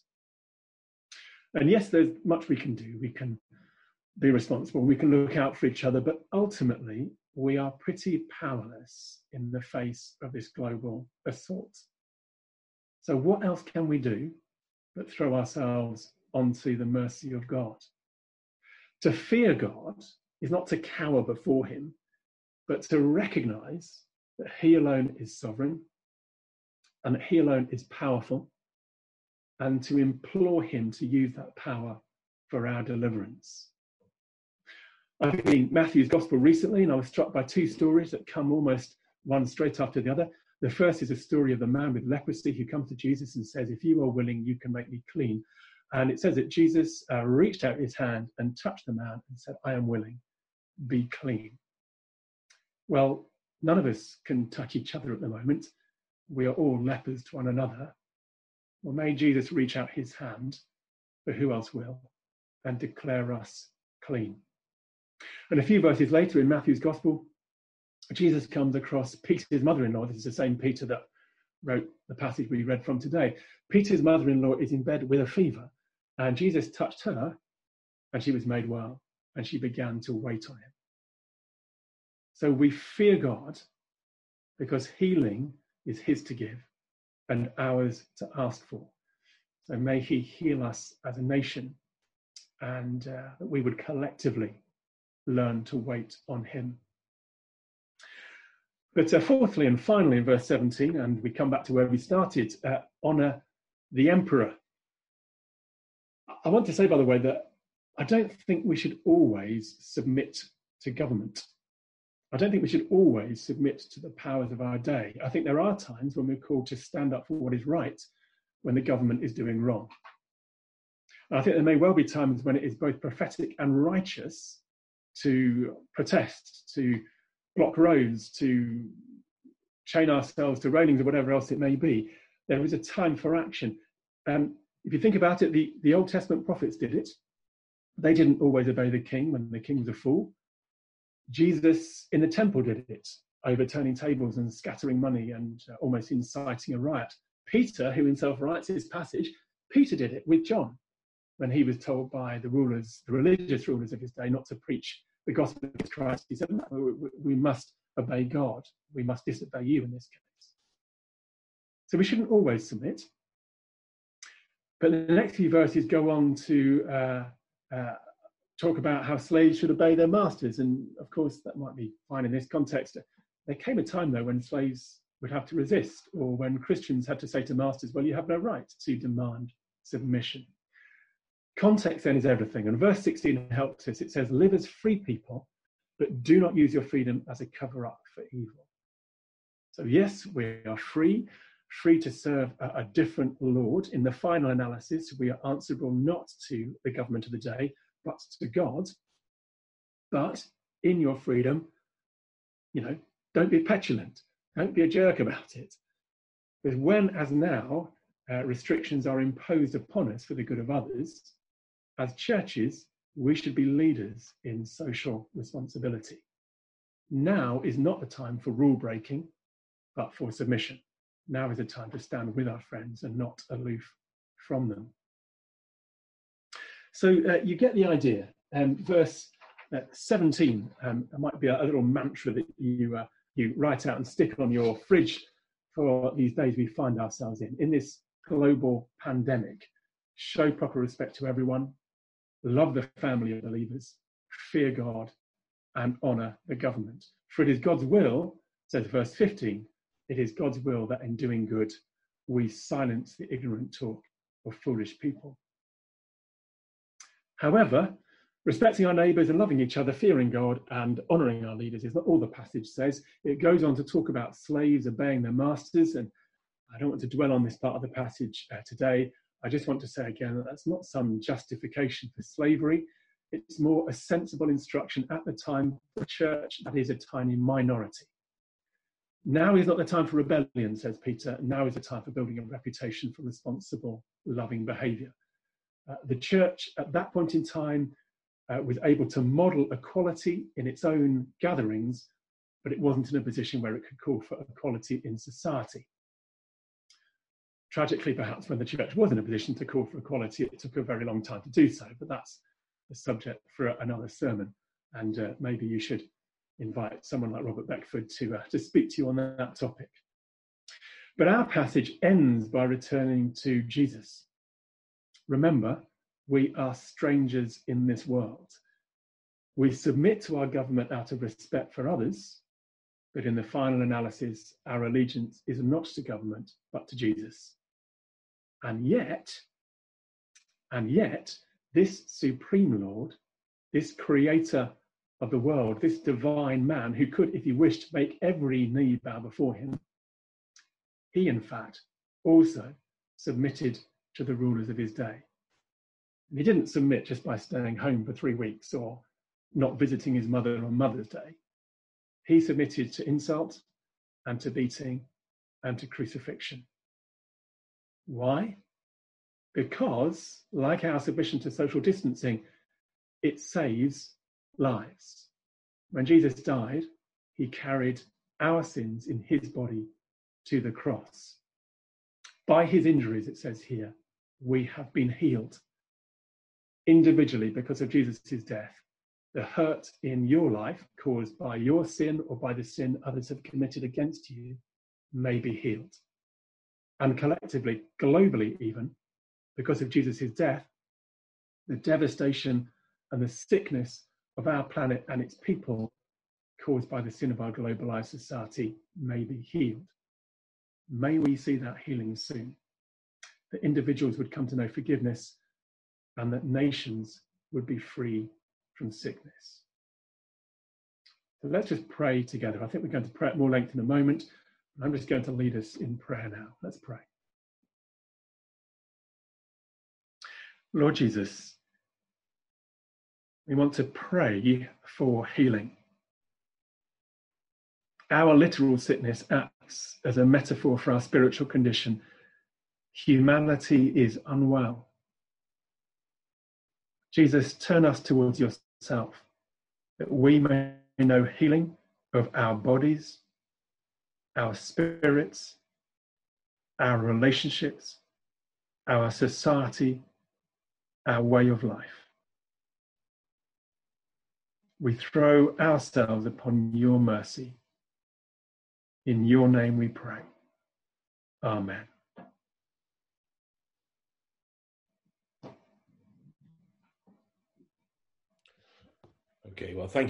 And 1.54 1.70
yes, 1.70 1.88
there's 1.88 2.10
much 2.24 2.48
we 2.48 2.56
can 2.56 2.74
do. 2.74 2.98
We 3.00 3.10
can 3.10 3.38
be 4.18 4.30
responsible, 4.30 4.82
we 4.82 4.96
can 4.96 5.10
look 5.10 5.36
out 5.36 5.56
for 5.56 5.66
each 5.66 5.84
other, 5.84 6.00
but 6.00 6.20
ultimately, 6.32 7.10
we 7.34 7.56
are 7.56 7.70
pretty 7.72 8.24
powerless 8.38 9.20
in 9.32 9.50
the 9.50 9.62
face 9.62 10.16
of 10.22 10.32
this 10.32 10.48
global 10.48 11.06
assault. 11.26 11.76
So, 13.02 13.16
what 13.16 13.44
else 13.44 13.62
can 13.62 13.88
we 13.88 13.98
do 13.98 14.30
but 14.96 15.10
throw 15.10 15.34
ourselves 15.34 16.12
onto 16.34 16.76
the 16.76 16.84
mercy 16.84 17.32
of 17.32 17.46
God. 17.46 17.76
To 19.02 19.12
fear 19.12 19.54
God 19.54 19.94
is 20.40 20.50
not 20.50 20.66
to 20.68 20.78
cower 20.78 21.22
before 21.22 21.66
Him, 21.66 21.94
but 22.68 22.82
to 22.82 23.00
recognize 23.00 24.02
that 24.38 24.48
He 24.60 24.74
alone 24.74 25.16
is 25.18 25.38
sovereign 25.38 25.80
and 27.04 27.14
that 27.14 27.22
He 27.22 27.38
alone 27.38 27.68
is 27.70 27.84
powerful, 27.84 28.50
and 29.60 29.82
to 29.84 29.98
implore 29.98 30.62
Him 30.62 30.90
to 30.92 31.06
use 31.06 31.34
that 31.36 31.54
power 31.56 31.98
for 32.48 32.66
our 32.66 32.82
deliverance. 32.82 33.68
I've 35.20 35.32
been 35.32 35.44
reading 35.44 35.68
Matthew's 35.70 36.08
Gospel 36.08 36.38
recently, 36.38 36.82
and 36.82 36.90
I 36.90 36.96
was 36.96 37.06
struck 37.06 37.32
by 37.32 37.42
two 37.42 37.66
stories 37.66 38.10
that 38.10 38.26
come 38.26 38.50
almost 38.50 38.96
one 39.24 39.46
straight 39.46 39.78
after 39.78 40.00
the 40.00 40.10
other. 40.10 40.28
The 40.62 40.70
first 40.70 41.02
is 41.02 41.10
a 41.10 41.16
story 41.16 41.52
of 41.52 41.58
the 41.58 41.66
man 41.66 41.92
with 41.92 42.06
leprosy 42.06 42.52
who 42.52 42.66
comes 42.66 42.88
to 42.88 42.94
Jesus 42.94 43.36
and 43.36 43.46
says, 43.46 43.70
If 43.70 43.84
you 43.84 44.02
are 44.02 44.10
willing, 44.10 44.44
you 44.44 44.56
can 44.56 44.72
make 44.72 44.90
me 44.90 45.02
clean. 45.12 45.44
And 45.92 46.10
it 46.10 46.20
says 46.20 46.36
that 46.36 46.48
Jesus 46.48 47.04
uh, 47.12 47.24
reached 47.24 47.64
out 47.64 47.78
his 47.78 47.96
hand 47.96 48.28
and 48.38 48.56
touched 48.56 48.86
the 48.86 48.92
man 48.92 49.20
and 49.28 49.38
said, 49.38 49.56
I 49.64 49.72
am 49.72 49.86
willing, 49.86 50.18
be 50.86 51.08
clean. 51.08 51.52
Well, 52.88 53.26
none 53.62 53.78
of 53.78 53.86
us 53.86 54.18
can 54.24 54.48
touch 54.50 54.76
each 54.76 54.94
other 54.94 55.12
at 55.12 55.20
the 55.20 55.28
moment. 55.28 55.66
We 56.32 56.46
are 56.46 56.54
all 56.54 56.82
lepers 56.82 57.24
to 57.24 57.36
one 57.36 57.48
another. 57.48 57.94
Well, 58.82 58.94
may 58.94 59.12
Jesus 59.14 59.52
reach 59.52 59.76
out 59.76 59.90
his 59.90 60.14
hand, 60.14 60.58
for 61.24 61.32
who 61.32 61.52
else 61.52 61.74
will, 61.74 62.00
and 62.64 62.78
declare 62.78 63.32
us 63.32 63.68
clean. 64.02 64.36
And 65.50 65.60
a 65.60 65.64
few 65.64 65.80
verses 65.80 66.12
later 66.12 66.40
in 66.40 66.48
Matthew's 66.48 66.80
Gospel, 66.80 67.26
Jesus 68.14 68.46
comes 68.46 68.74
across 68.74 69.14
Peter's 69.14 69.62
mother 69.62 69.84
in 69.84 69.92
law. 69.92 70.06
This 70.06 70.16
is 70.16 70.24
the 70.24 70.32
same 70.32 70.56
Peter 70.56 70.86
that 70.86 71.02
wrote 71.62 71.88
the 72.08 72.14
passage 72.14 72.48
we 72.50 72.62
read 72.62 72.84
from 72.84 72.98
today. 72.98 73.36
Peter's 73.70 74.02
mother 74.02 74.30
in 74.30 74.40
law 74.40 74.54
is 74.54 74.72
in 74.72 74.82
bed 74.82 75.08
with 75.08 75.20
a 75.20 75.26
fever, 75.26 75.70
and 76.18 76.36
Jesus 76.36 76.70
touched 76.70 77.02
her, 77.02 77.36
and 78.12 78.22
she 78.22 78.32
was 78.32 78.46
made 78.46 78.68
well, 78.68 79.00
and 79.36 79.46
she 79.46 79.58
began 79.58 80.00
to 80.00 80.14
wait 80.14 80.46
on 80.48 80.56
him. 80.56 80.72
So 82.32 82.50
we 82.50 82.70
fear 82.70 83.16
God 83.16 83.60
because 84.58 84.86
healing 84.86 85.52
is 85.86 86.00
his 86.00 86.22
to 86.24 86.34
give 86.34 86.58
and 87.30 87.50
ours 87.58 88.04
to 88.18 88.28
ask 88.36 88.66
for. 88.68 88.86
So 89.64 89.76
may 89.76 90.00
he 90.00 90.20
heal 90.20 90.62
us 90.62 90.94
as 91.06 91.16
a 91.16 91.22
nation 91.22 91.74
and 92.60 93.08
uh, 93.08 93.30
that 93.38 93.46
we 93.48 93.62
would 93.62 93.78
collectively 93.78 94.52
learn 95.26 95.64
to 95.64 95.76
wait 95.76 96.16
on 96.28 96.44
him. 96.44 96.76
But 98.94 99.14
uh, 99.14 99.20
fourthly 99.20 99.66
and 99.66 99.80
finally, 99.80 100.18
in 100.18 100.24
verse 100.24 100.46
17, 100.46 100.96
and 100.96 101.22
we 101.22 101.30
come 101.30 101.48
back 101.48 101.64
to 101.64 101.72
where 101.72 101.86
we 101.86 101.96
started, 101.96 102.54
uh, 102.64 102.78
honour 103.04 103.40
the 103.92 104.10
emperor. 104.10 104.52
I 106.44 106.48
want 106.48 106.66
to 106.66 106.72
say, 106.72 106.86
by 106.86 106.98
the 106.98 107.04
way, 107.04 107.18
that 107.18 107.52
I 107.96 108.04
don't 108.04 108.32
think 108.46 108.64
we 108.64 108.76
should 108.76 108.98
always 109.04 109.76
submit 109.78 110.42
to 110.82 110.90
government. 110.90 111.44
I 112.32 112.36
don't 112.36 112.50
think 112.50 112.62
we 112.62 112.68
should 112.68 112.86
always 112.90 113.42
submit 113.44 113.80
to 113.90 114.00
the 114.00 114.10
powers 114.10 114.52
of 114.52 114.60
our 114.60 114.78
day. 114.78 115.18
I 115.24 115.28
think 115.28 115.44
there 115.44 115.60
are 115.60 115.76
times 115.76 116.14
when 116.14 116.28
we're 116.28 116.36
called 116.36 116.66
to 116.68 116.76
stand 116.76 117.12
up 117.12 117.26
for 117.26 117.34
what 117.34 117.54
is 117.54 117.66
right 117.66 118.00
when 118.62 118.74
the 118.74 118.80
government 118.80 119.24
is 119.24 119.32
doing 119.32 119.60
wrong. 119.60 119.88
And 121.30 121.38
I 121.38 121.42
think 121.42 121.56
there 121.56 121.64
may 121.64 121.76
well 121.76 121.94
be 121.94 122.04
times 122.04 122.42
when 122.42 122.56
it 122.56 122.62
is 122.62 122.74
both 122.74 123.00
prophetic 123.00 123.54
and 123.58 123.84
righteous 123.84 124.60
to 125.22 125.76
protest, 125.92 126.70
to 126.74 127.00
block 127.56 127.76
roads, 127.76 128.30
to 128.30 128.88
chain 129.86 130.08
ourselves 130.08 130.60
to 130.60 130.70
railings 130.70 131.00
or 131.00 131.04
whatever 131.04 131.32
else 131.32 131.50
it 131.50 131.58
may 131.58 131.74
be. 131.74 132.10
There 132.48 132.64
is 132.64 132.72
a 132.72 132.78
time 132.78 133.16
for 133.16 133.34
action. 133.34 133.76
Um, 134.28 134.54
if 134.84 134.92
you 134.92 135.00
think 135.00 135.16
about 135.16 135.42
it, 135.42 135.52
the, 135.52 135.72
the 135.82 135.94
Old 135.94 136.08
Testament 136.08 136.46
prophets 136.46 136.76
did 136.76 136.94
it. 136.94 137.08
They 137.98 138.14
didn't 138.14 138.40
always 138.40 138.68
obey 138.68 138.88
the 138.88 139.00
king 139.00 139.32
when 139.32 139.50
the 139.50 139.60
king 139.60 139.78
was 139.78 139.88
a 139.88 139.92
fool. 139.92 140.32
Jesus 141.30 142.06
in 142.12 142.20
the 142.20 142.28
temple 142.28 142.62
did 142.62 142.84
it, 142.88 143.08
overturning 143.44 143.94
tables 143.94 144.36
and 144.36 144.52
scattering 144.52 145.00
money 145.00 145.30
and 145.30 145.60
uh, 145.70 145.76
almost 145.80 146.10
inciting 146.10 146.74
a 146.74 146.78
riot. 146.78 147.12
Peter, 147.46 147.92
who 147.92 148.04
himself 148.04 148.40
writes 148.40 148.68
this 148.68 148.88
passage, 148.88 149.30
Peter 149.70 149.96
did 149.96 150.12
it 150.12 150.24
with 150.26 150.44
John 150.44 150.76
when 151.38 151.50
he 151.50 151.64
was 151.64 151.78
told 151.78 152.10
by 152.10 152.38
the 152.38 152.48
rulers, 152.48 153.02
the 153.06 153.12
religious 153.12 153.66
rulers 153.66 153.92
of 153.92 154.00
his 154.00 154.12
day, 154.12 154.28
not 154.28 154.44
to 154.46 154.56
preach 154.56 155.02
the 155.26 155.32
gospel 155.32 155.70
of 155.78 155.90
Christ. 155.90 156.26
He 156.28 156.34
said, 156.34 156.50
no, 156.50 156.96
we 157.22 157.34
must 157.34 157.72
obey 157.98 158.24
God. 158.24 158.62
We 158.94 159.02
must 159.02 159.24
disobey 159.24 159.64
you 159.64 159.84
in 159.84 159.90
this 159.90 160.06
case. 160.06 160.48
So 161.86 161.98
we 161.98 162.04
shouldn't 162.04 162.30
always 162.30 162.68
submit. 162.68 163.02
But 164.80 164.90
the 164.92 165.14
next 165.14 165.36
few 165.36 165.50
verses 165.50 165.86
go 165.86 166.10
on 166.10 166.34
to 166.46 166.86
uh, 166.90 167.24
uh, 167.74 167.94
talk 168.60 168.78
about 168.78 169.04
how 169.04 169.16
slaves 169.16 169.58
should 169.58 169.70
obey 169.70 169.94
their 169.94 170.06
masters. 170.06 170.58
And 170.58 170.86
of 171.00 171.10
course, 171.10 171.38
that 171.44 171.56
might 171.56 171.76
be 171.76 171.92
fine 172.08 172.24
in 172.24 172.32
this 172.32 172.46
context. 172.46 172.98
There 173.46 173.56
came 173.56 173.78
a 173.78 173.82
time, 173.82 174.12
though, 174.12 174.24
when 174.24 174.42
slaves 174.42 175.00
would 175.22 175.30
have 175.30 175.46
to 175.46 175.56
resist, 175.56 176.08
or 176.14 176.36
when 176.36 176.58
Christians 176.58 177.06
had 177.06 177.18
to 177.20 177.28
say 177.28 177.42
to 177.42 177.54
masters, 177.54 177.92
well, 177.92 178.04
you 178.04 178.14
have 178.14 178.28
no 178.28 178.36
right 178.36 178.70
to 178.84 178.96
demand 178.96 179.52
submission. 179.82 180.46
Context 181.56 182.04
then 182.04 182.16
is 182.16 182.26
everything. 182.26 182.68
And 182.68 182.78
verse 182.78 183.00
16 183.00 183.48
helps 183.50 183.88
us. 183.88 184.00
It 184.00 184.10
says, 184.10 184.30
Live 184.30 184.54
as 184.54 184.66
free 184.66 184.96
people, 184.96 185.48
but 185.98 186.22
do 186.22 186.40
not 186.40 186.56
use 186.56 186.72
your 186.72 186.82
freedom 186.82 187.22
as 187.30 187.40
a 187.40 187.46
cover 187.46 187.86
up 187.86 188.00
for 188.14 188.24
evil. 188.32 188.66
So, 189.72 189.84
yes, 189.84 190.26
we 190.26 190.58
are 190.66 190.76
free, 190.76 191.26
free 191.82 191.98
to 192.00 192.10
serve 192.10 192.50
a, 192.60 192.84
different 192.84 193.36
Lord. 193.40 193.88
In 193.88 194.02
the 194.02 194.12
final 194.12 194.50
analysis, 194.50 195.14
we 195.18 195.30
are 195.30 195.38
answerable 195.44 195.92
not 195.92 196.30
to 196.48 196.74
the 196.84 196.90
government 196.90 197.26
of 197.26 197.32
the 197.32 197.38
day, 197.38 197.74
but 198.04 198.20
to 198.40 198.46
God. 198.48 198.88
But 200.10 200.44
in 200.82 201.00
your 201.00 201.16
freedom, 201.16 201.66
you 202.72 202.82
know, 202.82 202.96
don't 203.34 203.50
be 203.50 203.60
petulant, 203.60 204.22
don't 204.56 204.74
be 204.74 204.82
a 204.82 204.88
jerk 204.88 205.20
about 205.20 205.56
it. 205.56 205.74
Because 206.62 206.78
when, 206.78 207.10
as 207.16 207.30
now, 207.30 207.88
uh, 208.30 208.44
restrictions 208.44 209.06
are 209.06 209.20
imposed 209.20 209.74
upon 209.74 210.12
us 210.12 210.24
for 210.24 210.34
the 210.34 210.42
good 210.42 210.58
of 210.58 210.70
others, 210.70 211.34
as 211.98 212.14
churches, 212.14 212.86
we 213.16 213.34
should 213.34 213.54
be 213.54 213.64
leaders 213.64 214.34
in 214.44 214.64
social 214.64 215.28
responsibility. 215.34 216.18
Now 217.10 217.60
is 217.64 217.76
not 217.76 218.00
the 218.00 218.06
time 218.06 218.38
for 218.38 218.50
rule 218.50 218.76
breaking, 218.76 219.28
but 219.96 220.14
for 220.14 220.30
submission. 220.30 220.80
Now 221.28 221.50
is 221.50 221.58
the 221.58 221.64
time 221.64 221.90
to 221.90 221.98
stand 221.98 222.34
with 222.34 222.48
our 222.48 222.60
friends 222.60 223.02
and 223.02 223.16
not 223.16 223.42
aloof 223.50 223.82
from 224.36 224.68
them. 224.68 224.88
So 226.92 227.08
uh, 227.28 227.38
you 227.44 227.56
get 227.56 227.74
the 227.74 227.86
idea. 227.86 228.28
Um, 228.54 228.76
verse 228.76 229.28
uh, 229.74 229.80
17 229.92 230.68
um, 230.82 231.04
might 231.18 231.38
be 231.40 231.46
a, 231.46 231.62
a, 231.62 231.64
little 231.64 231.82
mantra 231.82 232.32
that 232.32 232.46
you, 232.58 232.96
uh, 232.96 233.06
you 233.36 233.54
write 233.56 233.86
out 233.86 233.96
and 233.96 234.06
stick 234.06 234.38
on 234.40 234.50
your 234.50 234.76
fridge 234.88 235.24
for 235.74 236.12
these 236.16 236.34
days 236.34 236.56
we 236.56 236.66
find 236.66 237.00
ourselves 237.00 237.40
in. 237.40 237.56
In 237.60 237.70
this 237.70 238.00
global 238.28 238.88
pandemic, 239.00 239.64
show 240.16 240.50
proper 240.50 240.80
respect 240.80 241.16
to 241.16 241.26
everyone, 241.26 241.72
love 242.42 242.74
the 242.74 242.88
family 242.98 243.32
of 243.32 243.42
believers, 243.42 243.94
fear 244.50 244.72
God, 244.72 245.10
and 245.76 245.96
honour 246.02 246.36
the 246.48 246.56
government. 246.56 247.04
For 247.28 247.42
it 247.42 247.48
is 247.48 247.60
God's 247.60 247.84
will, 247.84 248.36
says 248.66 248.86
verse 248.86 249.14
15, 249.14 249.64
it 250.08 250.18
is 250.18 250.32
God's 250.32 250.58
will 250.58 250.86
that 250.88 251.02
in 251.02 251.14
doing 251.14 251.46
good 251.46 251.72
we 252.26 252.48
silence 252.48 253.16
the 253.16 253.32
ignorant 253.32 253.74
talk 253.76 254.02
of 254.46 254.54
foolish 254.56 254.98
people. 254.98 255.38
However, 257.40 257.94
respecting 258.44 258.84
our 258.84 258.92
neighbours 258.92 259.30
and 259.30 259.38
loving 259.38 259.60
each 259.60 259.78
other, 259.78 259.94
fearing 259.94 260.28
God 260.28 260.60
and 260.70 261.00
honouring 261.08 261.46
our 261.46 261.56
leaders 261.56 261.84
is 261.84 261.94
not 261.94 262.04
all 262.04 262.20
the 262.20 262.26
passage 262.26 262.66
says. 262.66 263.02
It 263.24 263.40
goes 263.40 263.64
on 263.64 263.74
to 263.76 263.82
talk 263.82 264.10
about 264.10 264.36
slaves 264.36 264.86
obeying 264.86 265.22
their 265.22 265.32
masters, 265.32 265.94
and 265.94 266.10
I 266.74 266.78
don't 266.78 266.90
want 266.90 267.00
to 267.00 267.06
dwell 267.06 267.32
on 267.32 267.42
this 267.42 267.56
part 267.56 267.76
of 267.76 267.80
the 267.80 267.88
passage 267.88 268.46
uh, 268.52 268.60
today. 268.66 269.10
I 269.42 269.48
just 269.48 269.66
want 269.66 269.80
to 269.80 269.88
say 269.88 270.06
again 270.06 270.36
that 270.36 270.44
that's 270.44 270.66
not 270.66 270.84
some 270.84 271.18
justification 271.22 272.10
for 272.14 272.22
slavery. 272.22 272.84
It's 273.32 273.58
more 273.58 273.88
a 273.88 273.94
sensible 273.94 274.50
instruction 274.50 275.06
at 275.10 275.24
the 275.24 275.32
time 275.32 275.78
for 275.94 276.00
the 276.00 276.06
church 276.06 276.60
that 276.64 276.76
is 276.76 276.90
a 276.90 276.96
tiny 276.96 277.36
minority. 277.36 278.04
Now 279.24 279.56
is 279.56 279.66
not 279.66 279.78
the 279.78 279.84
time 279.84 280.06
for 280.06 280.16
rebellion, 280.16 280.76
says 280.76 280.98
Peter. 281.02 281.38
Now 281.40 281.66
is 281.66 281.74
the 281.74 281.80
time 281.80 282.02
for 282.02 282.10
building 282.10 282.38
a 282.38 282.42
reputation 282.42 283.14
for 283.14 283.22
responsible, 283.22 284.04
loving 284.26 284.66
behaviour. 284.66 285.14
Uh, 285.88 285.96
the 286.06 286.16
church 286.16 286.70
at 286.78 286.92
that 286.92 287.12
point 287.12 287.34
in 287.34 287.44
time 287.44 287.90
uh, 288.50 288.60
was 288.62 288.78
able 288.84 289.06
to 289.06 289.20
model 289.20 289.66
equality 289.72 290.44
in 290.56 290.66
its 290.66 290.84
own 290.84 291.26
gatherings, 291.40 292.08
but 292.64 292.72
it 292.72 292.80
wasn't 292.80 293.10
in 293.10 293.16
a 293.16 293.20
position 293.20 293.60
where 293.60 293.76
it 293.76 293.82
could 293.88 294.00
call 294.00 294.20
for 294.20 294.40
equality 294.40 295.00
in 295.04 295.16
society. 295.16 295.86
Tragically, 297.70 298.12
perhaps, 298.12 298.48
when 298.48 298.58
the 298.58 298.64
church 298.64 298.96
was 298.96 299.12
in 299.12 299.18
a 299.18 299.22
position 299.22 299.54
to 299.54 299.64
call 299.64 299.86
for 299.86 299.98
equality, 299.98 300.44
it 300.44 300.58
took 300.58 300.76
a 300.76 300.82
very 300.82 301.04
long 301.04 301.22
time 301.22 301.42
to 301.42 301.50
do 301.50 301.68
so, 301.68 301.86
but 302.00 302.08
that's 302.08 302.40
a 302.90 302.94
subject 302.94 303.40
for 303.56 303.68
another 303.80 304.08
sermon. 304.08 304.52
And 304.94 305.18
uh, 305.20 305.28
maybe 305.38 305.66
you 305.66 305.78
should 305.78 306.02
invite 306.58 307.06
someone 307.06 307.30
like 307.30 307.44
Robert 307.44 307.68
Beckford 307.68 308.10
to, 308.18 308.34
uh, 308.34 308.42
to 308.50 308.58
speak 308.58 308.90
to 308.90 309.02
you 309.02 309.08
on 309.08 309.16
that 309.16 309.54
topic. 309.54 309.88
But 311.16 311.28
our 311.28 311.44
passage 311.44 311.92
ends 312.02 312.48
by 312.48 312.64
returning 312.64 313.34
to 313.42 313.62
Jesus 313.62 314.26
Remember, 315.30 315.80
we 316.26 316.52
are 316.56 316.74
strangers 316.74 317.60
in 317.68 317.86
this 317.86 318.04
world. 318.04 318.48
We 319.54 319.70
submit 319.70 320.22
to 320.22 320.38
our 320.38 320.46
government 320.48 320.90
out 320.90 321.12
of 321.12 321.22
respect 321.22 321.72
for 321.72 321.88
others, 321.88 322.40
but 323.14 323.26
in 323.26 323.36
the 323.36 323.42
final 323.44 323.82
analysis, 323.82 324.54
our 324.66 324.86
allegiance 324.86 325.42
is 325.46 325.62
not 325.62 325.84
to 325.84 326.02
government, 326.02 326.50
but 326.72 326.88
to 326.88 326.96
Jesus. 326.96 327.54
And 328.64 328.84
yet, 328.84 329.32
and 330.72 330.90
yet, 330.90 331.32
this 331.74 332.02
supreme 332.08 332.80
Lord, 332.80 333.14
this 333.72 333.92
creator 333.92 334.68
of 335.20 335.30
the 335.30 335.38
world, 335.38 335.80
this 335.80 336.00
divine 336.00 336.66
man 336.66 336.92
who 336.92 337.06
could, 337.06 337.36
if 337.36 337.44
he 337.44 337.52
wished, 337.52 337.94
make 337.94 338.18
every 338.20 338.66
knee 338.66 338.96
bow 339.04 339.20
before 339.20 339.54
him, 339.54 339.78
he, 341.12 341.28
in 341.28 341.40
fact, 341.40 341.82
also 342.24 342.74
submitted 343.16 343.78
to 344.16 344.24
the 344.24 344.34
rulers 344.34 344.68
of 344.68 344.76
his 344.76 344.92
day. 344.92 345.22
And 346.30 346.38
he 346.38 346.44
didn't 346.44 346.68
submit 346.68 347.06
just 347.06 347.24
by 347.24 347.36
staying 347.36 347.76
home 347.76 348.04
for 348.04 348.12
three 348.12 348.34
weeks 348.34 348.74
or 348.74 349.00
not 349.54 349.78
visiting 349.78 350.14
his 350.14 350.28
mother 350.28 350.56
on 350.56 350.76
Mother's 350.76 351.08
Day. 351.08 351.34
He 352.24 352.40
submitted 352.40 352.92
to 352.94 353.08
insult 353.08 353.60
and 354.26 354.40
to 354.40 354.50
beating 354.50 355.04
and 355.64 355.78
to 355.78 355.86
crucifixion. 355.86 356.64
Why? 358.06 358.56
Because, 359.54 360.42
like 360.52 360.84
our 360.84 361.00
submission 361.00 361.40
to 361.40 361.50
social 361.50 361.80
distancing, 361.80 362.40
it 363.22 363.40
saves 363.40 364.14
lives. 364.58 365.26
When 365.90 366.06
Jesus 366.06 366.34
died, 366.34 366.84
he 367.34 367.48
carried 367.48 368.00
our 368.40 368.62
sins 368.62 369.08
in 369.08 369.24
his 369.28 369.48
body 369.48 369.86
to 370.46 370.60
the 370.60 370.70
cross. 370.70 371.36
By 372.46 372.64
his 372.64 372.86
injuries, 372.86 373.28
it 373.28 373.36
says 373.36 373.60
here, 373.60 373.94
we 374.40 374.64
have 374.64 374.92
been 374.92 375.08
healed 375.08 375.58
individually 376.86 377.50
because 377.50 377.80
of 377.80 377.90
Jesus' 377.90 378.42
death. 378.42 378.74
The 379.34 379.42
hurt 379.42 379.90
in 380.02 380.26
your 380.26 380.50
life 380.50 380.84
caused 381.02 381.38
by 381.38 381.56
your 381.56 381.84
sin 381.84 382.20
or 382.26 382.36
by 382.36 382.52
the 382.52 382.64
sin 382.64 383.00
others 383.04 383.28
have 383.28 383.42
committed 383.42 383.84
against 383.84 384.28
you 384.28 384.56
may 385.12 385.38
be 385.38 385.54
healed. 385.54 385.94
And 386.98 387.16
collectively, 387.16 387.82
globally, 388.02 388.60
even 388.60 388.90
because 389.56 389.82
of 389.82 389.90
Jesus' 389.90 390.32
death, 390.32 390.64
the 391.68 391.76
devastation 391.76 392.68
and 393.12 393.22
the 393.22 393.28
sickness 393.28 394.06
of 394.36 394.48
our 394.48 394.64
planet 394.64 395.04
and 395.08 395.22
its 395.22 395.34
people 395.34 395.92
caused 396.64 396.90
by 396.90 397.00
the 397.00 397.10
sin 397.10 397.30
of 397.30 397.40
our 397.40 397.52
globalized 397.52 398.06
society 398.06 398.76
may 399.00 399.24
be 399.24 399.40
healed. 399.40 399.86
May 400.90 401.18
we 401.18 401.36
see 401.36 401.56
that 401.56 401.76
healing 401.84 402.16
soon. 402.16 402.56
That 403.52 403.64
individuals 403.64 404.16
would 404.18 404.30
come 404.30 404.46
to 404.48 404.56
know 404.56 404.68
forgiveness 404.68 405.36
and 406.16 406.32
that 406.32 406.44
nations 406.44 407.20
would 407.52 407.66
be 407.66 407.78
free 407.78 408.28
from 408.74 408.92
sickness. 408.92 409.62
So 411.42 411.48
let's 411.48 411.68
just 411.68 411.88
pray 411.88 412.22
together. 412.22 412.62
I 412.62 412.66
think 412.66 412.84
we're 412.84 412.90
going 412.90 413.04
to 413.04 413.10
pray 413.10 413.28
at 413.28 413.38
more 413.38 413.50
length 413.50 413.74
in 413.74 413.80
a 413.80 413.84
moment. 413.84 414.24
I'm 414.82 414.92
just 414.94 415.08
going 415.08 415.24
to 415.24 415.32
lead 415.32 415.56
us 415.56 415.76
in 415.76 415.98
prayer 415.98 416.28
now. 416.30 416.48
Let's 416.62 416.78
pray. 416.78 416.98
Lord 420.72 420.94
Jesus, 420.94 421.54
we 423.46 423.54
want 423.54 423.72
to 423.74 423.84
pray 423.84 424.68
for 424.96 425.26
healing. 425.26 425.76
Our 428.10 428.34
literal 428.34 428.78
sickness 428.78 429.24
acts 429.30 429.98
as 430.04 430.18
a 430.18 430.24
metaphor 430.24 430.78
for 430.78 430.92
our 430.92 431.00
spiritual 431.00 431.46
condition. 431.46 432.00
Humanity 432.92 433.88
is 433.88 434.18
unwell. 434.26 434.88
Jesus, 437.12 437.54
turn 437.54 437.84
us 437.84 438.00
towards 438.00 438.38
yourself 438.38 439.24
that 439.98 440.10
we 440.10 440.38
may 440.38 440.72
know 440.98 441.24
healing 441.24 441.76
of 442.14 442.28
our 442.34 442.54
bodies, 442.54 443.18
our 444.36 444.54
spirits, 444.54 445.56
our 446.78 446.98
relationships, 446.98 447.96
our 448.88 449.10
society, 449.10 450.00
our 451.06 451.22
way 451.22 451.48
of 451.48 451.62
life. 451.64 452.08
We 454.80 454.94
throw 454.94 455.54
ourselves 455.58 456.26
upon 456.26 456.72
your 456.74 456.98
mercy. 456.98 457.52
In 459.04 459.26
your 459.26 459.48
name 459.48 459.76
we 459.76 459.88
pray. 459.88 460.20
Amen. 461.42 461.89
Okay, 469.62 469.74
well, 469.74 469.88
thank 469.88 470.04
you. 470.04 470.08